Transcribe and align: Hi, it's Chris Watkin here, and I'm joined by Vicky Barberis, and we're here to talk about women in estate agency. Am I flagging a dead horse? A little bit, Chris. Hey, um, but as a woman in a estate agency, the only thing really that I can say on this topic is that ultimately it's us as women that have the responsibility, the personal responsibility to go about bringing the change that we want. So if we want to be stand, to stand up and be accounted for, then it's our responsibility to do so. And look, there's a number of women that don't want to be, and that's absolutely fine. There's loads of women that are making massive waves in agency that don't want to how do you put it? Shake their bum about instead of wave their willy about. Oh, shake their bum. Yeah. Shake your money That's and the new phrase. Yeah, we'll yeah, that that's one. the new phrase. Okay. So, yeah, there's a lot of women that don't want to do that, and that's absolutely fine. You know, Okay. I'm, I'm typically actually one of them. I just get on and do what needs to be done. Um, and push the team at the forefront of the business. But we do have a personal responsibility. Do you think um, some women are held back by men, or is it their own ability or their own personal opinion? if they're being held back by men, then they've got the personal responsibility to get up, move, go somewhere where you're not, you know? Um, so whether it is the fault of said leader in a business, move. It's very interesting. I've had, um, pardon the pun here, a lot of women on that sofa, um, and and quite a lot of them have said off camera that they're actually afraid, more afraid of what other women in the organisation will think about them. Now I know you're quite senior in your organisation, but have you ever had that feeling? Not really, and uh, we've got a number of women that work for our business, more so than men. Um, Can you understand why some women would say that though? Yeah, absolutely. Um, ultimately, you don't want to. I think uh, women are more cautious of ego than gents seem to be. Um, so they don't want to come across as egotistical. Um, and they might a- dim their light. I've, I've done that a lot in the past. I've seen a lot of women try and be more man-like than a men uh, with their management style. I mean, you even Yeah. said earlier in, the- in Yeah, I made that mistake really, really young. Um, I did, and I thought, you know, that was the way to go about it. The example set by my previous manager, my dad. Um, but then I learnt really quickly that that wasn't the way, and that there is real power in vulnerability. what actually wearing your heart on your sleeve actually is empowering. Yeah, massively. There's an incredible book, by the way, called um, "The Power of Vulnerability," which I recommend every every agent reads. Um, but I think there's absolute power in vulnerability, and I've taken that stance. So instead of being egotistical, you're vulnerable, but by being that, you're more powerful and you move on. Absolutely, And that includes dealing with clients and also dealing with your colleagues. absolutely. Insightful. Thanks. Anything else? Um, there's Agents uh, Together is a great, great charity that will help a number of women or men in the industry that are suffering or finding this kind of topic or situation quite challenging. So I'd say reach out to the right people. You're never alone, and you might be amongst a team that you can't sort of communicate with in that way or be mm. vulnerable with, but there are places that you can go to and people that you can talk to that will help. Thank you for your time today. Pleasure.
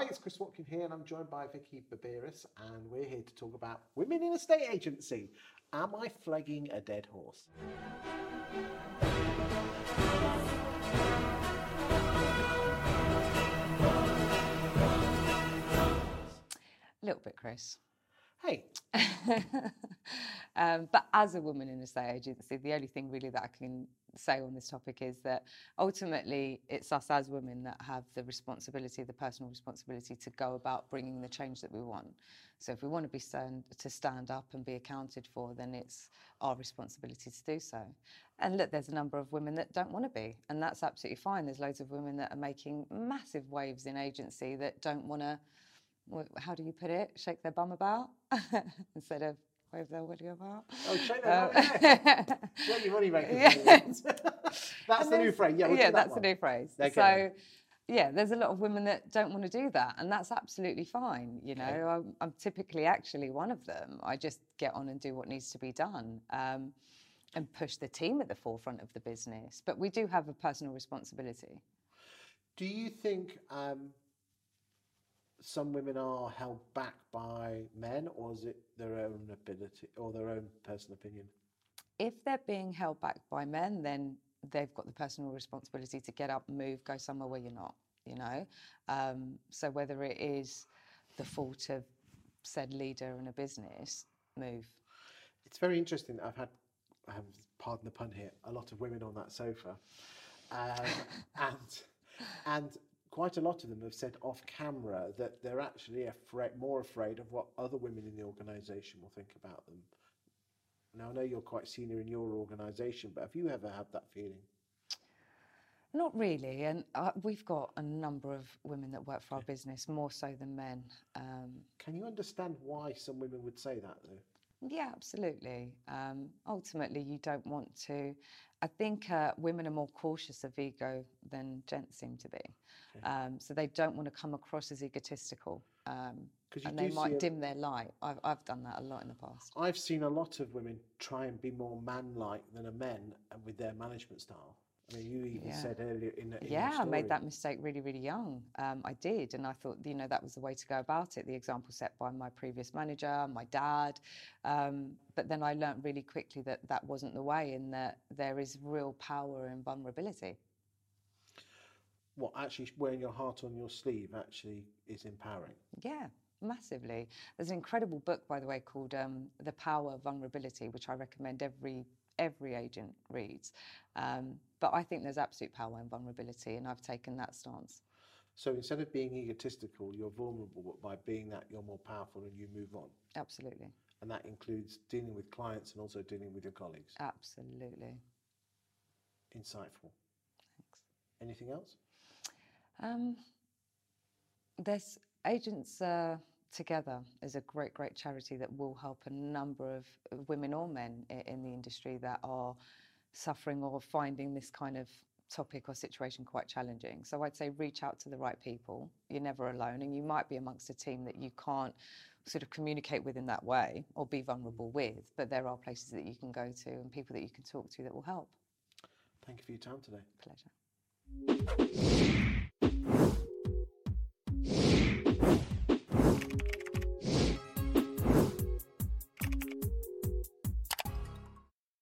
Hi, 0.00 0.06
it's 0.08 0.18
Chris 0.18 0.40
Watkin 0.40 0.64
here, 0.66 0.82
and 0.82 0.94
I'm 0.94 1.04
joined 1.04 1.28
by 1.28 1.44
Vicky 1.52 1.84
Barberis, 1.90 2.46
and 2.72 2.90
we're 2.90 3.04
here 3.04 3.20
to 3.20 3.34
talk 3.34 3.54
about 3.54 3.82
women 3.96 4.22
in 4.22 4.32
estate 4.32 4.62
agency. 4.72 5.28
Am 5.74 5.94
I 5.94 6.08
flagging 6.24 6.70
a 6.72 6.80
dead 6.80 7.06
horse? 7.12 7.44
A 17.02 17.04
little 17.04 17.20
bit, 17.22 17.36
Chris. 17.36 17.76
Hey, 18.42 18.64
um, 20.56 20.88
but 20.90 21.06
as 21.12 21.34
a 21.34 21.40
woman 21.40 21.68
in 21.68 21.80
a 21.80 21.82
estate 21.82 22.14
agency, 22.16 22.56
the 22.56 22.72
only 22.72 22.86
thing 22.86 23.10
really 23.10 23.28
that 23.30 23.42
I 23.42 23.48
can 23.48 23.86
say 24.16 24.40
on 24.40 24.54
this 24.54 24.68
topic 24.68 24.98
is 25.02 25.18
that 25.24 25.44
ultimately 25.78 26.60
it's 26.68 26.90
us 26.90 27.10
as 27.10 27.28
women 27.28 27.62
that 27.64 27.76
have 27.86 28.04
the 28.14 28.24
responsibility, 28.24 29.02
the 29.04 29.12
personal 29.12 29.50
responsibility 29.50 30.16
to 30.16 30.30
go 30.30 30.54
about 30.54 30.90
bringing 30.90 31.20
the 31.20 31.28
change 31.28 31.60
that 31.60 31.70
we 31.70 31.82
want. 31.82 32.08
So 32.58 32.72
if 32.72 32.82
we 32.82 32.88
want 32.88 33.04
to 33.04 33.08
be 33.08 33.18
stand, 33.18 33.62
to 33.78 33.90
stand 33.90 34.30
up 34.30 34.46
and 34.54 34.64
be 34.64 34.74
accounted 34.74 35.28
for, 35.32 35.54
then 35.54 35.74
it's 35.74 36.08
our 36.40 36.56
responsibility 36.56 37.30
to 37.30 37.44
do 37.46 37.60
so. 37.60 37.82
And 38.38 38.56
look, 38.56 38.70
there's 38.70 38.88
a 38.88 38.94
number 38.94 39.18
of 39.18 39.30
women 39.32 39.54
that 39.56 39.72
don't 39.74 39.90
want 39.92 40.06
to 40.06 40.10
be, 40.10 40.36
and 40.48 40.62
that's 40.62 40.82
absolutely 40.82 41.16
fine. 41.16 41.44
There's 41.44 41.60
loads 41.60 41.80
of 41.80 41.90
women 41.90 42.16
that 42.16 42.32
are 42.32 42.36
making 42.36 42.86
massive 42.90 43.50
waves 43.50 43.86
in 43.86 43.96
agency 43.96 44.56
that 44.56 44.80
don't 44.80 45.04
want 45.04 45.22
to 45.22 45.38
how 46.38 46.54
do 46.54 46.62
you 46.62 46.72
put 46.72 46.90
it? 46.90 47.12
Shake 47.16 47.42
their 47.42 47.52
bum 47.52 47.72
about 47.72 48.08
instead 48.94 49.22
of 49.22 49.36
wave 49.72 49.88
their 49.90 50.02
willy 50.02 50.26
about. 50.28 50.64
Oh, 50.88 50.96
shake 50.96 51.22
their 51.22 51.50
bum. 51.52 51.64
Yeah. 51.80 52.24
Shake 52.66 52.84
your 52.84 52.94
money 52.94 53.10
That's 53.10 54.02
and 55.04 55.12
the 55.12 55.18
new 55.18 55.32
phrase. 55.32 55.54
Yeah, 55.56 55.68
we'll 55.68 55.78
yeah, 55.78 55.84
that 55.86 55.94
that's 55.94 56.10
one. 56.10 56.22
the 56.22 56.28
new 56.28 56.36
phrase. 56.36 56.70
Okay. 56.80 56.90
So, 56.94 57.30
yeah, 57.88 58.10
there's 58.10 58.30
a 58.32 58.36
lot 58.36 58.50
of 58.50 58.58
women 58.60 58.84
that 58.84 59.10
don't 59.10 59.30
want 59.30 59.42
to 59.44 59.48
do 59.48 59.70
that, 59.74 59.96
and 59.98 60.10
that's 60.10 60.30
absolutely 60.32 60.84
fine. 60.84 61.40
You 61.44 61.54
know, 61.56 61.64
Okay. 61.64 61.82
I'm, 61.82 62.14
I'm 62.20 62.32
typically 62.38 62.84
actually 62.84 63.30
one 63.30 63.50
of 63.50 63.64
them. 63.66 64.00
I 64.02 64.16
just 64.16 64.40
get 64.58 64.74
on 64.74 64.88
and 64.88 65.00
do 65.00 65.14
what 65.14 65.28
needs 65.28 65.50
to 65.52 65.58
be 65.58 65.72
done. 65.72 66.20
Um, 66.32 66.72
and 67.36 67.46
push 67.52 67.76
the 67.76 67.86
team 67.86 68.20
at 68.20 68.28
the 68.28 68.34
forefront 68.34 68.80
of 68.82 68.92
the 68.92 68.98
business. 69.00 69.62
But 69.64 69.78
we 69.78 69.88
do 69.88 70.08
have 70.08 70.26
a 70.28 70.32
personal 70.32 70.72
responsibility. 70.72 71.60
Do 72.56 72.66
you 72.66 72.90
think 72.90 73.38
um, 73.50 73.90
some 75.42 75.72
women 75.72 75.96
are 75.96 76.30
held 76.30 76.60
back 76.74 76.94
by 77.12 77.62
men, 77.76 78.08
or 78.14 78.32
is 78.32 78.44
it 78.44 78.56
their 78.78 79.00
own 79.00 79.20
ability 79.32 79.88
or 79.96 80.12
their 80.12 80.30
own 80.30 80.46
personal 80.64 80.94
opinion? 81.00 81.26
if 82.00 82.24
they're 82.24 82.40
being 82.46 82.72
held 82.72 82.98
back 83.00 83.18
by 83.30 83.44
men, 83.44 83.82
then 83.82 84.16
they've 84.50 84.72
got 84.74 84.86
the 84.86 84.92
personal 84.92 85.30
responsibility 85.30 86.00
to 86.00 86.12
get 86.12 86.30
up, 86.30 86.42
move, 86.48 86.82
go 86.82 86.96
somewhere 86.96 87.28
where 87.28 87.40
you're 87.40 87.52
not, 87.52 87.74
you 88.06 88.16
know? 88.16 88.46
Um, 88.88 89.38
so 89.50 89.70
whether 89.70 90.02
it 90.02 90.18
is 90.18 90.66
the 91.18 91.24
fault 91.24 91.68
of 91.68 91.84
said 92.42 92.72
leader 92.72 93.18
in 93.20 93.28
a 93.28 93.32
business, 93.32 94.06
move. 94.38 94.66
It's 95.44 95.58
very 95.58 95.76
interesting. 95.76 96.18
I've 96.24 96.38
had, 96.38 96.48
um, 97.08 97.24
pardon 97.58 97.84
the 97.84 97.90
pun 97.90 98.10
here, 98.10 98.30
a 98.44 98.50
lot 98.50 98.72
of 98.72 98.80
women 98.80 99.02
on 99.02 99.14
that 99.16 99.30
sofa, 99.30 99.76
um, 100.50 100.86
and 101.38 101.82
and 102.46 102.76
quite 103.10 103.36
a 103.36 103.40
lot 103.40 103.64
of 103.64 103.70
them 103.70 103.82
have 103.82 103.94
said 103.94 104.16
off 104.22 104.44
camera 104.46 105.08
that 105.18 105.42
they're 105.42 105.60
actually 105.60 106.06
afraid, 106.06 106.56
more 106.56 106.80
afraid 106.80 107.18
of 107.18 107.30
what 107.30 107.46
other 107.58 107.76
women 107.76 108.04
in 108.06 108.16
the 108.16 108.22
organisation 108.22 109.00
will 109.00 109.10
think 109.14 109.34
about 109.42 109.64
them. 109.66 109.76
Now 110.94 111.10
I 111.10 111.12
know 111.12 111.22
you're 111.22 111.40
quite 111.40 111.68
senior 111.68 112.00
in 112.00 112.08
your 112.08 112.32
organisation, 112.32 113.12
but 113.14 113.22
have 113.22 113.36
you 113.36 113.48
ever 113.48 113.68
had 113.68 113.86
that 113.92 114.04
feeling? 114.14 114.42
Not 115.92 116.16
really, 116.16 116.62
and 116.62 116.84
uh, 116.94 117.10
we've 117.22 117.44
got 117.44 117.72
a 117.76 117.82
number 117.82 118.32
of 118.32 118.46
women 118.62 118.92
that 118.92 119.04
work 119.08 119.24
for 119.24 119.36
our 119.36 119.42
business, 119.42 119.88
more 119.88 120.10
so 120.10 120.32
than 120.38 120.54
men. 120.54 120.84
Um, 121.16 121.50
Can 121.80 121.96
you 121.96 122.04
understand 122.04 122.54
why 122.62 122.92
some 122.92 123.18
women 123.18 123.42
would 123.42 123.58
say 123.58 123.80
that 123.80 123.96
though? 124.04 124.22
Yeah, 124.68 124.90
absolutely. 124.94 125.72
Um, 125.88 126.28
ultimately, 126.46 127.00
you 127.00 127.18
don't 127.22 127.46
want 127.46 127.74
to. 127.86 128.14
I 128.62 128.66
think 128.66 129.10
uh, 129.10 129.32
women 129.38 129.66
are 129.66 129.70
more 129.72 129.88
cautious 129.88 130.44
of 130.44 130.58
ego 130.58 131.04
than 131.30 131.62
gents 131.66 131.98
seem 131.98 132.18
to 132.18 132.28
be. 132.28 132.54
Um, 133.04 133.40
so 133.40 133.54
they 133.54 133.68
don't 133.68 133.96
want 133.96 134.06
to 134.06 134.10
come 134.10 134.34
across 134.34 134.70
as 134.70 134.82
egotistical. 134.82 135.62
Um, 135.86 136.26
and 136.64 136.78
they 136.78 136.88
might 136.90 137.12
a- 137.14 137.18
dim 137.18 137.40
their 137.40 137.54
light. 137.54 137.90
I've, 138.02 138.18
I've 138.22 138.44
done 138.44 138.62
that 138.64 138.78
a 138.78 138.82
lot 138.82 139.02
in 139.02 139.08
the 139.08 139.14
past. 139.14 139.52
I've 139.56 139.78
seen 139.78 140.02
a 140.02 140.08
lot 140.08 140.40
of 140.40 140.52
women 140.52 140.78
try 140.98 141.24
and 141.26 141.40
be 141.40 141.50
more 141.50 141.80
man-like 141.80 142.42
than 142.54 142.66
a 142.66 142.72
men 142.72 143.14
uh, 143.32 143.36
with 143.46 143.56
their 143.56 143.72
management 143.72 144.20
style. 144.20 144.56
I 144.92 144.96
mean, 144.96 145.10
you 145.10 145.24
even 145.24 145.48
Yeah. 145.48 145.62
said 145.62 145.76
earlier 145.80 146.10
in, 146.16 146.30
the- 146.30 146.40
in 146.44 146.50
Yeah, 146.50 146.78
I 146.80 146.84
made 146.84 147.08
that 147.08 147.22
mistake 147.22 147.58
really, 147.60 147.80
really 147.80 147.98
young. 148.00 148.42
Um, 148.58 148.80
I 148.84 148.94
did, 148.94 149.34
and 149.34 149.46
I 149.46 149.52
thought, 149.52 149.78
you 149.84 149.94
know, 149.94 150.08
that 150.08 150.22
was 150.22 150.34
the 150.34 150.40
way 150.40 150.54
to 150.54 150.66
go 150.66 150.78
about 150.80 151.16
it. 151.16 151.26
The 151.26 151.34
example 151.34 151.72
set 151.72 151.96
by 151.98 152.10
my 152.10 152.30
previous 152.30 152.74
manager, 152.74 153.28
my 153.28 153.44
dad. 153.44 154.00
Um, 154.44 154.96
but 155.14 155.28
then 155.28 155.42
I 155.42 155.54
learnt 155.54 155.78
really 155.84 156.02
quickly 156.02 156.42
that 156.42 156.60
that 156.68 156.82
wasn't 156.84 157.14
the 157.14 157.22
way, 157.22 157.54
and 157.54 157.72
that 157.72 157.98
there 158.16 158.40
is 158.40 158.58
real 158.62 158.94
power 158.94 159.48
in 159.48 159.62
vulnerability. 159.62 160.38
what 162.16 162.32
actually 162.36 162.70
wearing 162.76 163.00
your 163.00 163.12
heart 163.12 163.44
on 163.44 163.56
your 163.56 163.70
sleeve 163.70 164.10
actually 164.14 164.66
is 164.86 165.04
empowering. 165.06 165.54
Yeah, 165.82 166.06
massively. 166.42 167.08
There's 167.36 167.50
an 167.50 167.56
incredible 167.56 168.00
book, 168.00 168.26
by 168.28 168.40
the 168.40 168.46
way, 168.46 168.60
called 168.60 168.94
um, 168.94 169.28
"The 169.42 169.52
Power 169.52 169.94
of 169.94 170.02
Vulnerability," 170.02 170.68
which 170.68 170.88
I 170.90 170.94
recommend 170.94 171.42
every 171.42 171.86
every 172.20 172.54
agent 172.54 172.94
reads. 173.08 173.52
Um, 173.96 174.36
but 174.60 174.72
I 174.74 174.84
think 174.84 175.02
there's 175.02 175.18
absolute 175.18 175.52
power 175.52 175.80
in 175.80 175.88
vulnerability, 175.88 176.54
and 176.56 176.68
I've 176.68 176.82
taken 176.82 177.16
that 177.16 177.34
stance. 177.34 177.82
So 178.36 178.52
instead 178.52 178.80
of 178.80 178.92
being 178.92 179.16
egotistical, 179.16 179.94
you're 179.94 180.10
vulnerable, 180.10 180.62
but 180.64 180.80
by 180.82 180.96
being 181.04 181.28
that, 181.30 181.44
you're 181.50 181.62
more 181.62 181.78
powerful 181.78 182.22
and 182.22 182.38
you 182.38 182.46
move 182.54 182.74
on. 182.74 182.88
Absolutely, 183.16 183.72
And 184.02 184.10
that 184.10 184.24
includes 184.24 184.78
dealing 184.88 185.14
with 185.14 185.30
clients 185.30 185.72
and 185.72 185.80
also 185.80 186.02
dealing 186.02 186.32
with 186.32 186.44
your 186.44 186.52
colleagues. 186.52 186.94
absolutely. 187.00 187.98
Insightful. 189.36 189.90
Thanks. 190.38 190.78
Anything 191.22 191.50
else? 191.50 191.76
Um, 192.82 193.16
there's 194.58 194.98
Agents 195.26 195.82
uh, 195.82 196.16
Together 196.54 196.98
is 197.22 197.36
a 197.36 197.40
great, 197.42 197.72
great 197.72 197.94
charity 197.94 198.36
that 198.36 198.52
will 198.56 198.74
help 198.74 198.98
a 199.06 199.10
number 199.10 199.76
of 199.76 200.28
women 200.28 200.52
or 200.52 200.68
men 200.68 201.04
in 201.08 201.42
the 201.42 201.48
industry 201.48 201.98
that 202.02 202.18
are 202.24 202.54
suffering 203.12 203.62
or 203.62 203.80
finding 203.80 204.34
this 204.34 204.50
kind 204.50 204.76
of 204.76 204.88
topic 205.30 205.68
or 205.68 205.74
situation 205.74 206.24
quite 206.24 206.48
challenging. 206.48 207.00
So 207.04 207.22
I'd 207.22 207.36
say 207.36 207.50
reach 207.50 207.84
out 207.84 208.00
to 208.00 208.08
the 208.08 208.16
right 208.16 208.38
people. 208.42 208.90
You're 209.08 209.22
never 209.22 209.50
alone, 209.50 209.82
and 209.82 209.94
you 209.94 210.02
might 210.02 210.28
be 210.28 210.36
amongst 210.36 210.70
a 210.70 210.74
team 210.74 211.04
that 211.04 211.16
you 211.16 211.30
can't 211.42 211.74
sort 212.26 212.42
of 212.42 212.50
communicate 212.50 213.04
with 213.04 213.16
in 213.16 213.26
that 213.26 213.42
way 213.44 213.84
or 213.94 214.06
be 214.06 214.22
mm. 214.22 214.26
vulnerable 214.26 214.70
with, 214.70 215.12
but 215.16 215.30
there 215.30 215.46
are 215.46 215.56
places 215.56 215.90
that 215.90 216.04
you 216.04 216.14
can 216.14 216.32
go 216.32 216.52
to 216.64 216.70
and 216.70 216.92
people 216.92 217.14
that 217.14 217.22
you 217.22 217.30
can 217.30 217.44
talk 217.44 217.70
to 217.70 217.82
that 217.82 217.94
will 217.94 218.02
help. 218.02 218.28
Thank 219.26 219.38
you 219.38 219.44
for 219.44 219.52
your 219.52 219.60
time 219.60 219.80
today. 219.80 219.98
Pleasure. 220.22 220.50